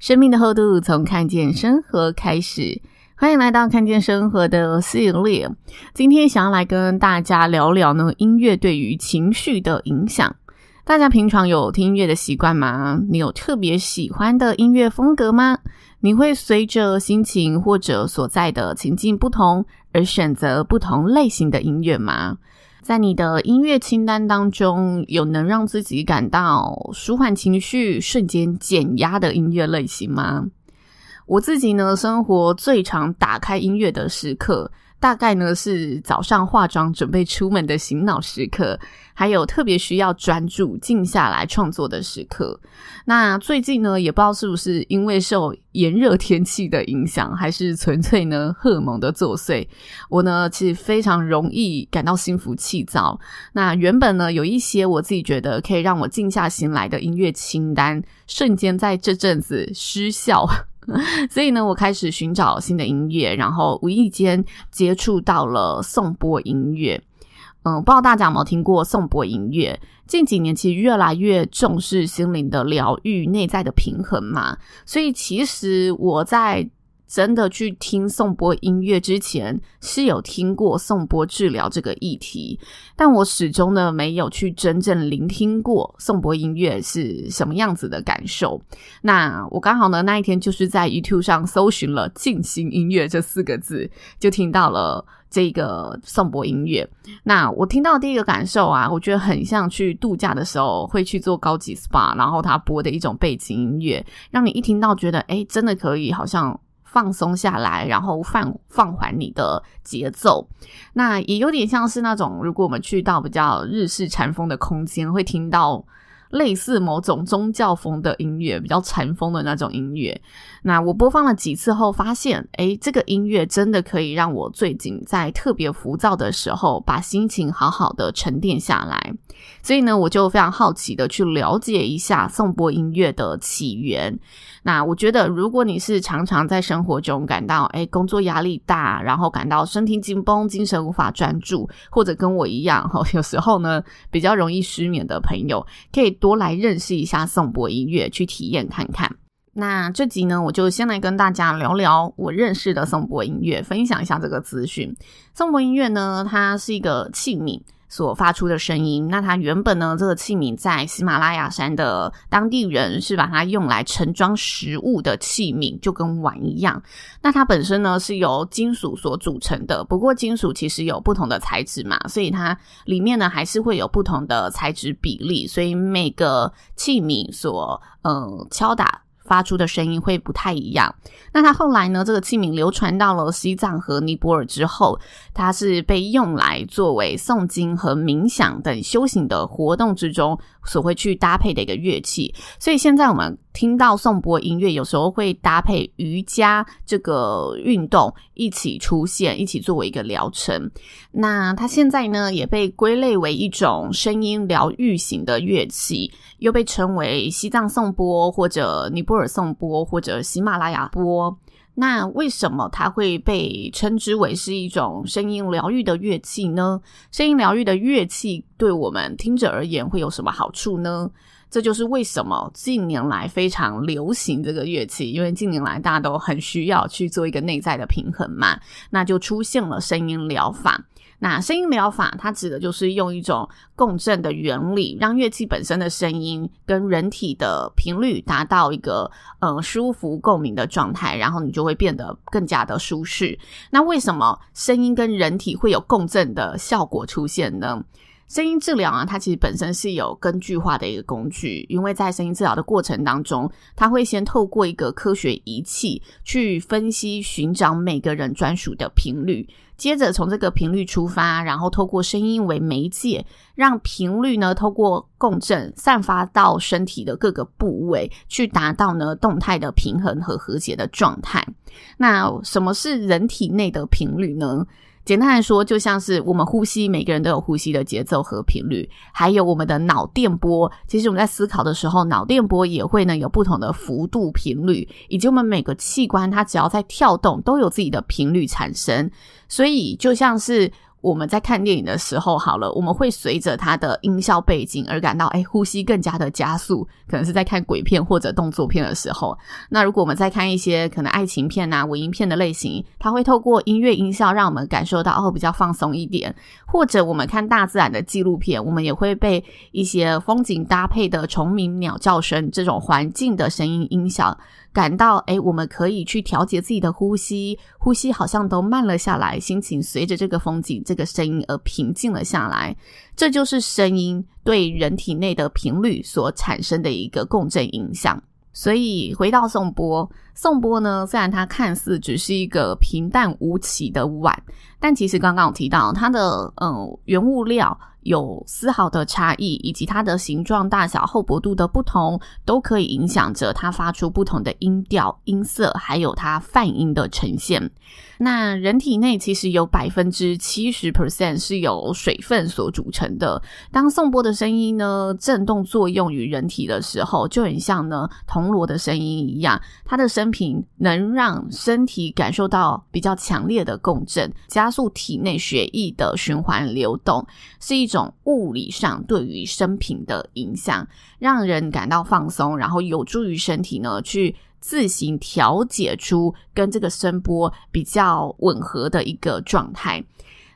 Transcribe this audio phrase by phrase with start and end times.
[0.00, 2.80] 生命的厚度从看见生活开始，
[3.18, 5.46] 欢迎来到看见生活的系列。
[5.92, 10.34] 今天想要来跟大家聊聊呢，音乐对于情绪的影响。
[10.86, 12.98] 大家平常有听音乐的习惯吗？
[13.10, 15.58] 你有特别喜欢的音乐风格吗？
[16.00, 22.38] 你会随着心情或者所在的情境不同而选择不同类型的音乐吗？
[22.90, 30.44] 在你的音乐清单当中，有能让自己感到舒缓情绪、瞬间减压的音乐类型吗？
[31.28, 38.78] 我自己呢，生活最常打开音乐的时刻，大概呢是早上化妆准备出门的醒脑时刻，
[39.14, 42.60] 还有特别需要专注静下来创作的时刻。
[43.06, 49.66] 那最近呢，也不知道是不是因为受炎热天气的影响，还是纯粹呢荷尔蒙的作祟，
[50.10, 53.18] 我呢其实非常容易感到心浮气躁。
[53.54, 60.46] 那原本呢有一些我自己觉得可以让我静下心来的音乐清单，瞬间在这阵子失效。
[61.30, 67.02] 所以呢，我开始寻找新的音乐，然后无意间接触到了颂钵音乐。
[67.62, 69.78] 嗯，不知道大家有没有听过颂钵音乐？
[70.06, 74.56] 近几年其实越来越重视心灵的疗愈、内在的平衡嘛。
[74.84, 76.68] 所以其实我在。
[77.10, 82.56] 真的去听颂钵音乐之前，是有听过颂钵治疗这个议题，
[82.94, 88.62] 但我始终呢没有去真正聆听过颂钵音乐是什么样子的感受。
[89.02, 93.90] 那我刚好呢那一天就是在 YouTube 上搜寻了“静心音乐”这四个字，
[94.20, 96.88] 就听到了这个颂钵音乐。
[97.24, 106.56] 那我听到第一个感受啊，我觉得很像去度假的时候会去做高级 SPA，然后他播的一种背景音乐，让你一听到觉得诶，真的可以，好像。
[106.90, 110.48] 放松下来，然后放放缓你的节奏，
[110.94, 115.84] 那也有点像是那种，如果我们去到比较日式禅风的空间，会听到
[116.30, 120.20] 类似某种宗教风的音乐，比较禅风的那种音乐。
[120.62, 129.14] 那我播放了几次后，发现，诶，这个音乐真的可以让我最近在特别浮躁的时候，把心情好好的沉淀下来。
[129.62, 134.18] 所以呢，我就非常好奇的去了解一下颂钵音乐的起源。
[134.62, 149.16] 那我觉得，如果你是常常在生活中感到诶工作压力大，然后感到身体紧绷、精神无法专注，或者跟我一样哈，有时候呢比较容易失眠的朋友，可以多来认识一下颂钵音乐，去体验看看。
[149.54, 154.94] 那这集呢，我就先来跟大家聊聊我认识的颂钵音乐，分享一下这个资讯。
[155.34, 157.60] 颂钵音乐呢，它是一个器皿。
[157.90, 166.80] 所发出的声音，那它原本呢，这个器皿在喜马拉雅山的当地人是把它用来盛装食物的器皿，就跟碗一样。
[167.20, 179.02] 那它本身呢是由金属所组成的，不过金属其实有不同的材质嘛，所以它里面呢还是会有不同的材质比例，所以每个器皿所呃敲打。
[179.30, 180.92] 发出的声音会不太一样。
[181.32, 184.98] 那它后来呢，这个器皿流传到了西藏和尼泊尔之后，
[185.32, 192.34] 它是被用来作为诵经和冥想等修行的活动之中所会去搭配的一个乐器。
[192.58, 200.70] 所以现在我们听到颂钵音乐，有时候会搭配瑜伽这个运动一起出现，一起作为一个疗程。
[201.12, 209.26] 那它现在呢，也被归类为一种声音疗愈型的乐器，又被称为西藏颂钵或者尼泊尔。
[209.30, 211.38] 颂钵或者喜马拉雅钵，
[211.74, 216.80] 那为什么它会被称之为是一种声音疗愈的乐器呢？
[217.12, 221.08] 声音疗愈的乐器对我们听者而言会有什么好处呢？
[221.50, 228.58] 这就是为什么近年来非常流行这个乐器，因为近年来大家都很需要去做一个内在的平衡嘛，
[228.90, 230.86] 那就出现了声音疗法。
[231.22, 243.38] 那声音疗法，它指的就是用一种共振的原理，让乐器本身的声音跟人体的频率达到一个呃舒服共鸣的状态，然后你就会变得更加的舒适。
[243.70, 247.84] 那为什么声音跟人体会有共振的效果出现呢？
[248.30, 259.48] 声音治疗啊，它其实本身是有根据化的一个工具，因为在声音治疗的过程当中，它会先透过一个科学仪器去分析、寻找每个人专属的频率。
[259.76, 271.44] 接着从这个频率出发，然后透过声音为媒介，让频率呢透过共振散发到身体的各个部位，去达到呢动态的平衡和和谐的状态。
[271.96, 274.64] 那什么是人体内的频率呢？
[275.04, 280.70] 简单来说，就像是我们呼吸，每个人都有呼吸的节奏和频率，还有我们的脑电波。
[280.86, 289.10] 其实我们在思考的时候，脑电波也会呢有不同的幅度、频率，以及我们每个器官它只要在跳动，都有自己的频率产生。
[289.48, 290.70] 所以就像是。
[291.00, 299.36] 我们在看电影的时候，好了，我们会随着它的音效背景而感到，哎，呼吸更加的加速，可能是在看鬼片或者动作片的时候。
[299.70, 306.34] 那如果我们在看一些可能爱情片啊、文艺片的类型，它会透过音乐音效让我们感受到哦，比较放松一点。
[306.66, 309.42] 或者我们看大自然的纪录片，我们也会被
[309.72, 314.38] 一些风景搭配的虫鸣、鸟叫声这种环境的声音音效。
[314.72, 322.76] 感到哎，我们可以去调节自己的呼吸，呼吸好像都慢了下来，心情随着这个风景、这个声音而平静了下来。
[323.16, 328.22] 这就是声音对人体内的频率所产生的一个共振影响。
[328.52, 334.36] 所以回到颂钵，颂钵呢，虽然它看似只是一个平淡无奇的碗，
[334.78, 337.78] 但其实刚刚有提到它的嗯原物料。
[338.02, 347.70] 有丝毫的差异，以及它的形状、大小、厚薄度的不同，都可以影响着它发出不同的音调、音色，还有它泛音的呈现。
[348.18, 353.42] 那人体内其实有百分之七十 percent 是由水分所组成的。
[353.72, 367.26] 当颂钵的声音呢震动作用于人体的时候，就很像呢铜锣的声音一样，它的声频能让身体感受到比较强烈的共振，加速体内血液的循环流动，
[367.58, 370.86] 是一种物理上对于生平的影响，
[371.18, 374.36] 让人感到放松，然后有助于身体呢去。
[374.62, 380.04] 自行调节出跟这个声波比较吻合的一个状态。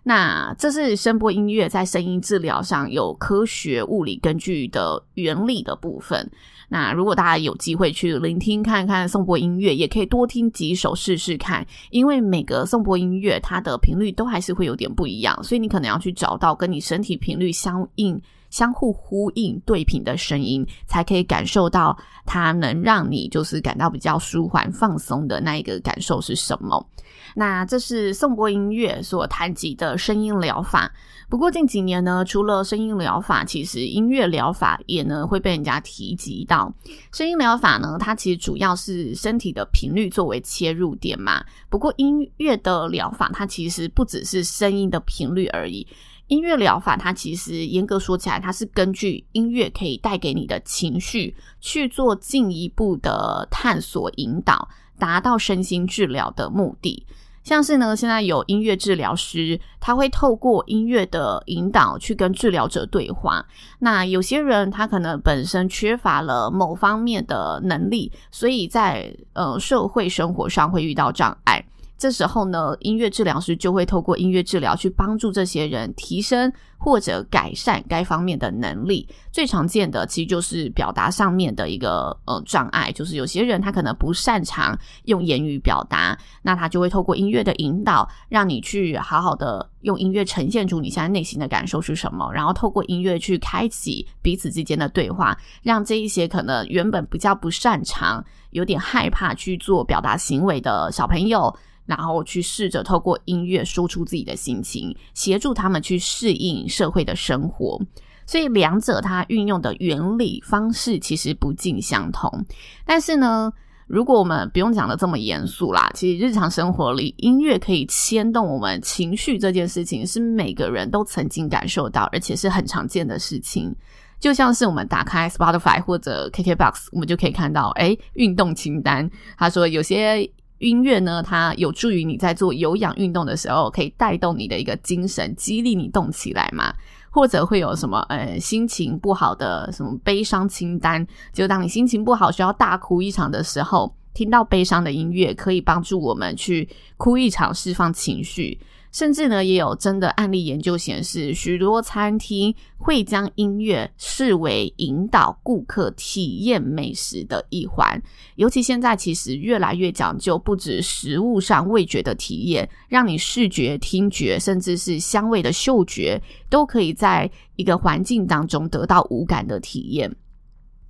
[0.07, 6.31] 那这是声波音乐在声音治疗上有科学物理根据的原理的部分。
[6.69, 18.21] 那如果大家有机会去聆听看看颂钵音乐，也可以多听几首试试看，因为每个颂钵音乐它的频率都还是会有点不一样，所以你可能要去找到跟你身体频率相应。
[18.55, 26.89] 相互呼应、对频的声音，才可以感受到它能让你就是感到比较舒缓、放松的那一个感受是什么。
[27.35, 30.89] 那这是颂钵音乐所谈及的声音疗法。
[31.29, 36.73] 不过近几年呢，除了声音疗法，其实音乐疗法也呢会被人家提及到。
[37.11, 41.45] 声音疗法呢，它其实主要是身体的频率作为切入点嘛。
[41.69, 45.85] 不过音乐的疗法，它其实不只是声音的频率而已。
[46.29, 54.69] 音乐疗法，它其实严格说起来，它是根据音乐可以带给你的情绪去做进一步的探索引导，
[54.99, 57.07] 达到身心治疗的目的。
[57.43, 63.45] 像是呢，现在有音乐治疗师，他会透过音乐的引导去跟治疗者对话。
[63.81, 71.63] 那有些人他可能本身缺乏了某方面的能力，所以在呃社会生活上会遇到障碍。
[71.97, 79.09] 这时候呢，音乐治疗师就会透过音乐治疗去帮助这些人提升或者改善该方面的能力。
[79.33, 101.57] 最常见的其实就是表达上面的一个呃障碍，就是有些人他可能不擅长用言语表达，那他就会透过音乐的引导，让你去好好的用音乐呈现出你现在内心的感受是什么，然后透过音乐去开启彼此之间的对话，让这一些可能原本比较不擅长、有点害怕去做表达行为的小朋友。
[101.87, 107.81] 然后去试着透过音乐输出自己的心情，协助他们去适应社会的生活。
[108.27, 112.45] 所以两者它运用的原理方式其实不尽相同。
[112.87, 113.53] 但是呢，
[113.87, 123.77] 如果我们不用讲的这么严肃啦，其实日常生活里音乐可以牵动我们情绪这件事情，是每个人都曾经感受到，而且是很常见的事情。
[124.19, 130.27] 就像是我们打开 Spotify 或者 KKBOX，我们就可以看到，诶，运动清单，他说有些。
[130.59, 136.73] 音乐呢，它有助于你在做有氧运动的时候，可以带动你的一个精神，激励你动起来嘛。
[137.11, 148.59] 或者会有什么呃心情不好的什么悲伤清单，就当你心情不好需要大哭一场的时候，听到悲伤的音乐可以帮助我们去哭一场，释放情绪。
[148.95, 158.01] 甚至呢，也有真的案例研究显示，许多餐厅会将音乐视为引导顾客体验美食的一环。
[158.37, 170.15] 尤其现在，其实越来越讲究，不止食物上味觉的体验，让你视觉、听觉，甚至是香味的嗅觉，都可以在一个环境当中得到五感的体验。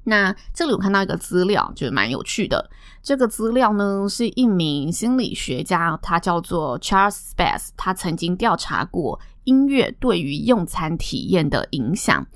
[0.04, 2.70] 那这里我看到一个资料，就是蛮有趣的。
[3.02, 12.26] 这个资料呢，是一名心理学家，他叫做 Charles Spence，他曾经调查过音乐对于用餐体验的影响。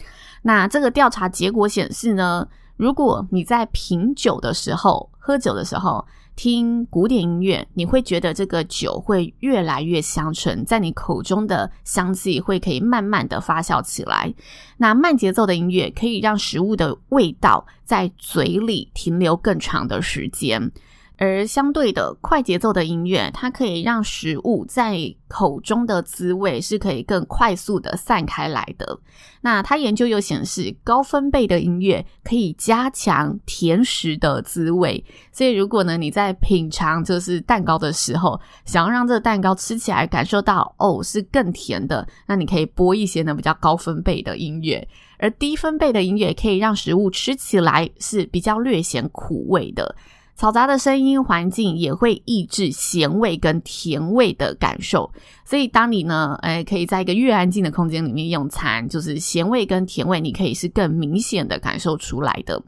[0.42, 2.46] 那这个调查结果显示呢，
[2.76, 6.06] 如果你在品酒的时候，喝酒的时候，
[6.38, 14.33] 听古典音乐，你会觉得这个酒会越来越香醇，在你口中的香气会可以慢慢的发酵起来。
[14.76, 20.71] 那慢节奏的音乐可以让食物的味道在嘴里停留更长的时间。
[21.18, 24.96] 而相对的，快节奏的音乐，它可以让食物在
[25.26, 28.98] 口中的滋味是可以更快速的散开来的。
[29.40, 35.04] 那他研究又显示，高分贝的音乐可以加强甜食的滋味。
[35.32, 44.87] 所以，如果呢你在品尝就是蛋糕的时候，想要让这个蛋糕吃起来感受到哦是更甜的，那你可以播一些呢比较高分贝的音乐。
[45.18, 49.96] 而低分贝的音乐可以让食物吃起来是比较略显苦味的。
[50.38, 55.11] 嘈杂的声音环境也会抑制咸味跟甜味的感受，
[55.45, 62.62] 所以当你呢，哎，可以在一个越安静的空间里面用餐，就是咸味跟甜味，你可以是更明显的感受出来的。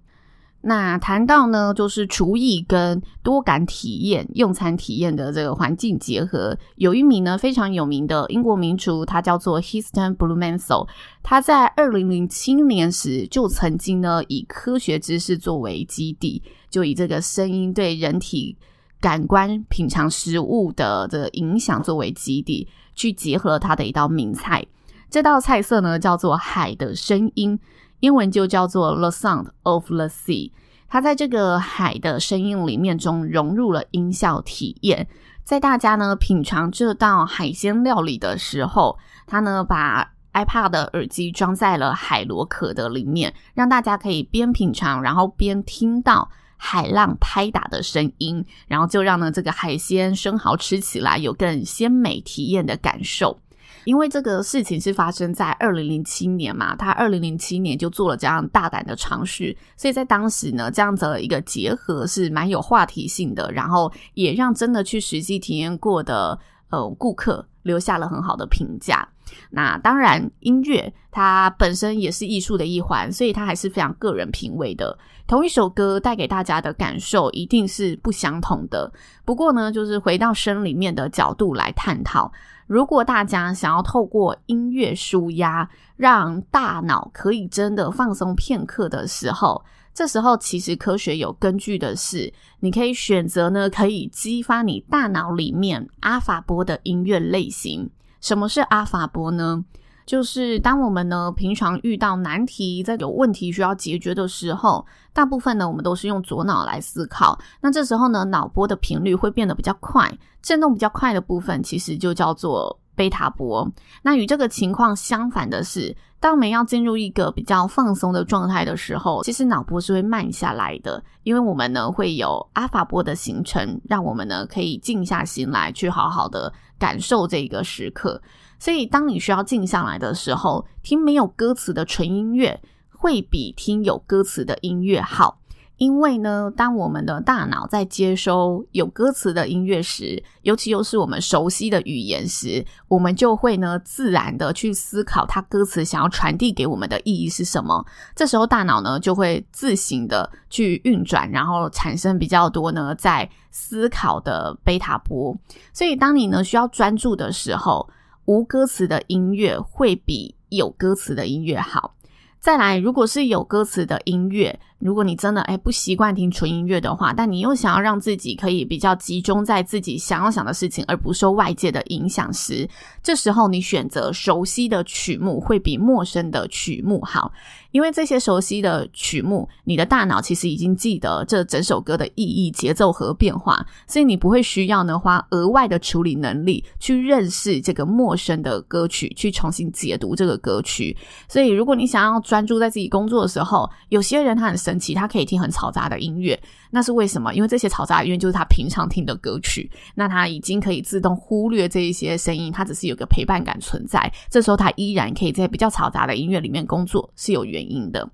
[0.62, 10.86] 那谈到呢，就是厨艺跟多感体验、用餐体验的这个环境结合，有一名呢非常有名的英国名厨，他叫做 Heston Blumenthal。
[11.22, 18.54] 他在二零零七年时就曾经呢以科学知识作为基地，就以这个声音对人体
[19.00, 24.62] 感官品尝食物的的影响作为基地，去结合了他的一道名菜。
[25.08, 27.58] 这道菜色呢叫做海的声音。
[28.00, 30.50] 英文就叫做 The Sound of the Sea，
[30.88, 35.08] 它在这个海的声音里面中融入了音效体验。
[35.44, 53.40] 在大家呢品尝这道海鲜料理的时候，他呢把 iPad 的耳机装在了海螺壳的里面，让大家可以边品尝，然后边听到海浪拍打的声音，然后就让呢这个海鲜生蚝吃起来有更鲜美体验的感受。
[53.84, 66.38] 因为这个事情是发生在二零零七年嘛，他二零零七年就做了这样大胆的尝试，所以在当时呢，这样子的一个结合是蛮有话题性的，然后也让真的去实际体验过的
[66.70, 69.06] 呃顾客留下了很好的评价。
[69.48, 74.98] 那当然，音乐它本身也是艺术的一环，所以它还是非常个人品味的。
[75.30, 78.92] 同一首歌带给大家的感受一定是不相同的。
[79.24, 82.32] 不过呢，就是回到声里面的角度来探讨。
[82.66, 97.88] 如果大家想要透过音乐舒压，让大脑可以真的放松片刻的时候，这时候其实科学有根据的是，你可以选择呢，可以激发你大脑里面阿法波的音乐类型。
[98.20, 99.64] 什么是阿法波呢？
[100.10, 107.38] 就是当我们呢平常遇到难题，在有问题需要解决的时候，大部分呢我们都是用左脑来思考。
[107.60, 110.12] 那这时候呢脑波的频率会变得比较快，
[110.42, 113.66] 震动比较快的部分其实就叫做贝塔波。
[114.02, 128.20] 那与这个情况相反的是，当我们要进入一个比较放松的状态的时候，其实脑波是会慢下来的，因为我们呢会有阿法波的形成，让我们呢可以静下心来去好好的感受这个时刻。
[128.58, 135.38] 所以，当你需要静下来的时候，听没有歌词的纯音乐会比听有歌词的音乐好。
[135.80, 147.82] 因为呢，当我们的大脑在接收有歌词的音乐时，尤其又是我们熟悉的语言时，我们就会呢自然的去思考它歌词想要传递给我们的意义是什么。
[148.14, 155.34] 这时候，大脑呢就会自行的去运转，然后产生比较多呢在思考的贝塔波。
[155.72, 157.88] 所以，当你呢需要专注的时候，
[158.26, 161.94] 无歌词的音乐会比有歌词的音乐好。
[162.40, 172.66] 再来，如果是有歌词的音乐，如果你真的诶不习惯听纯音乐的话，但你又想要让自己可以比较集中在自己想要想的事情，而不受外界的影响时，
[173.02, 177.30] 这时候你选择熟悉的曲目会比陌生的曲目好，
[177.70, 190.96] 因为这些熟悉的曲目，你的大脑其实已经记得这整首歌的意义、节奏和变化，所以你不会需要呢花额外的处理能力去认识这个陌生的歌曲，去重新解读这个歌曲。
[191.28, 197.34] 所以，如果你想要专注在自己工作的时候，有些人他很神奇，他可以听很嘈杂的音乐，那是为什么？
[197.34, 204.10] 因为这些嘈杂的音乐就是他平常听的歌曲，那他已经可以自动忽略这一些声音，他只是有个陪伴感存在。
[204.30, 208.08] 这时候他依然可以在比较嘈杂的音乐里面工作，是有原因的。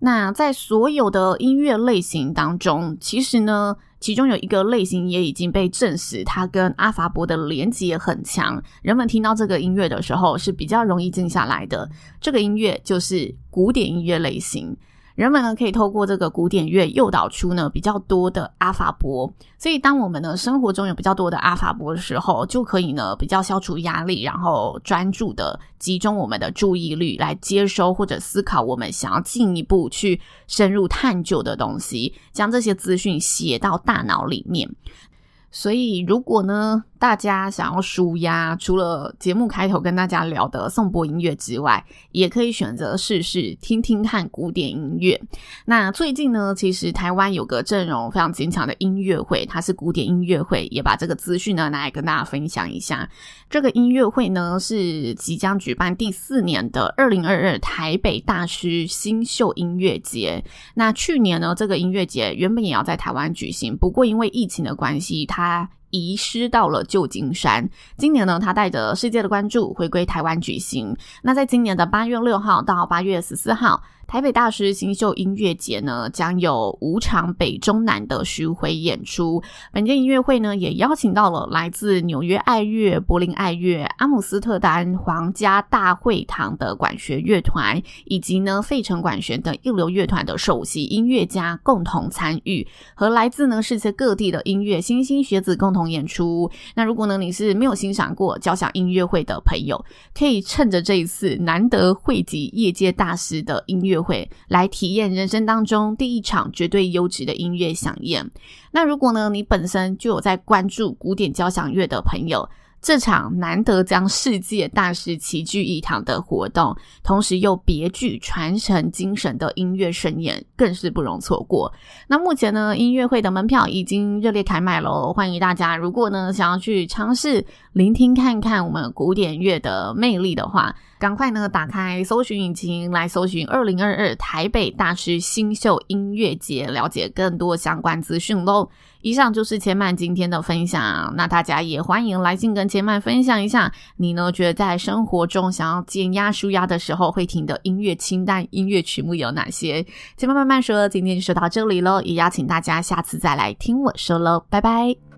[0.00, 11.88] 那在所有的音乐类型当中，其实呢，其中有一个类型也已经被证实，它跟阿法波的连接很强，人们听到这个音乐的时候是比较容易静下来的。
[12.20, 14.76] 这个音乐就是古典音乐类型。
[15.14, 34.74] 人们呢可以透过这个古典乐诱导出呢比较多的阿法波，所以当我们呢生活中有比较多的阿法波的时候，就可以呢比较消除压力，然后专注的集中我们的注意力来接收或者思考我们想要进一步去深入探究的东西，将这些资讯写到大脑里面。
[35.52, 45.18] 所以，如果呢，大家想要舒压，除了节目开头跟大家聊的颂钵音乐之外，也可以选择试试听听看古典音乐。
[45.64, 53.08] 那最近呢，其实台湾有个阵容非常坚强的音乐会，它是古典音乐会，也把这个资讯呢拿来跟大家分享一下。
[53.48, 60.44] 这个音乐会呢是即将举办第四年的二零二二台北大师新秀音乐节。
[60.74, 67.68] 那去年呢，这个音乐节原本也要在台湾举行，不过因为疫情的关系，它遗失到了旧金山。
[67.96, 70.96] 今年呢，他带着世界的关注回归台湾举行。
[71.22, 73.82] 那在今年的八月六号到八月十四号。
[74.10, 79.40] 台北大师新秀音乐节呢，将有五场北中南的巡回演出。
[79.72, 96.50] 本届音乐会呢，也邀请到了来自纽约爱乐、柏林爱乐、阿姆斯特丹皇家大会堂的管弦乐团，以及呢费城管弦等一流乐团的首席音乐家共同参与，和来自呢世界各地的音乐新兴学子共同演出。
[96.74, 108.30] 那如果呢你是没有欣赏过交响音乐会的朋友，可以趁着这一次难得汇集业界大师的音乐会来体验人生当中第一场绝对优质的音乐饗宴。
[108.72, 112.48] 那如果呢，你本身就有在关注古典交响乐的朋友，
[112.82, 121.70] 这场难得将世界大师齐聚一堂的活动，同时又别具传承精神的音乐盛宴，更是不容错过。
[122.08, 125.76] 那目前呢，音乐会的门票已经热烈开卖喽，欢迎大家。
[125.76, 138.68] 如果呢，想要去尝试聆听看看我们古典乐的魅力的话，赶快呢，打开搜寻引擎来搜寻二零二二台北大师新秀音乐节，了解更多相关资讯喽。
[139.00, 149.82] 以上就是千嫚今天的分享，那大家也欢迎来信跟千嫚分享一下，你呢觉得在生活中想要减压舒压的时候会听的音乐清单、音乐曲目有哪些？
[150.18, 155.09] 千嫚慢慢说，今天就说到这里喽，也邀请大家下次再来听我说喽，拜拜。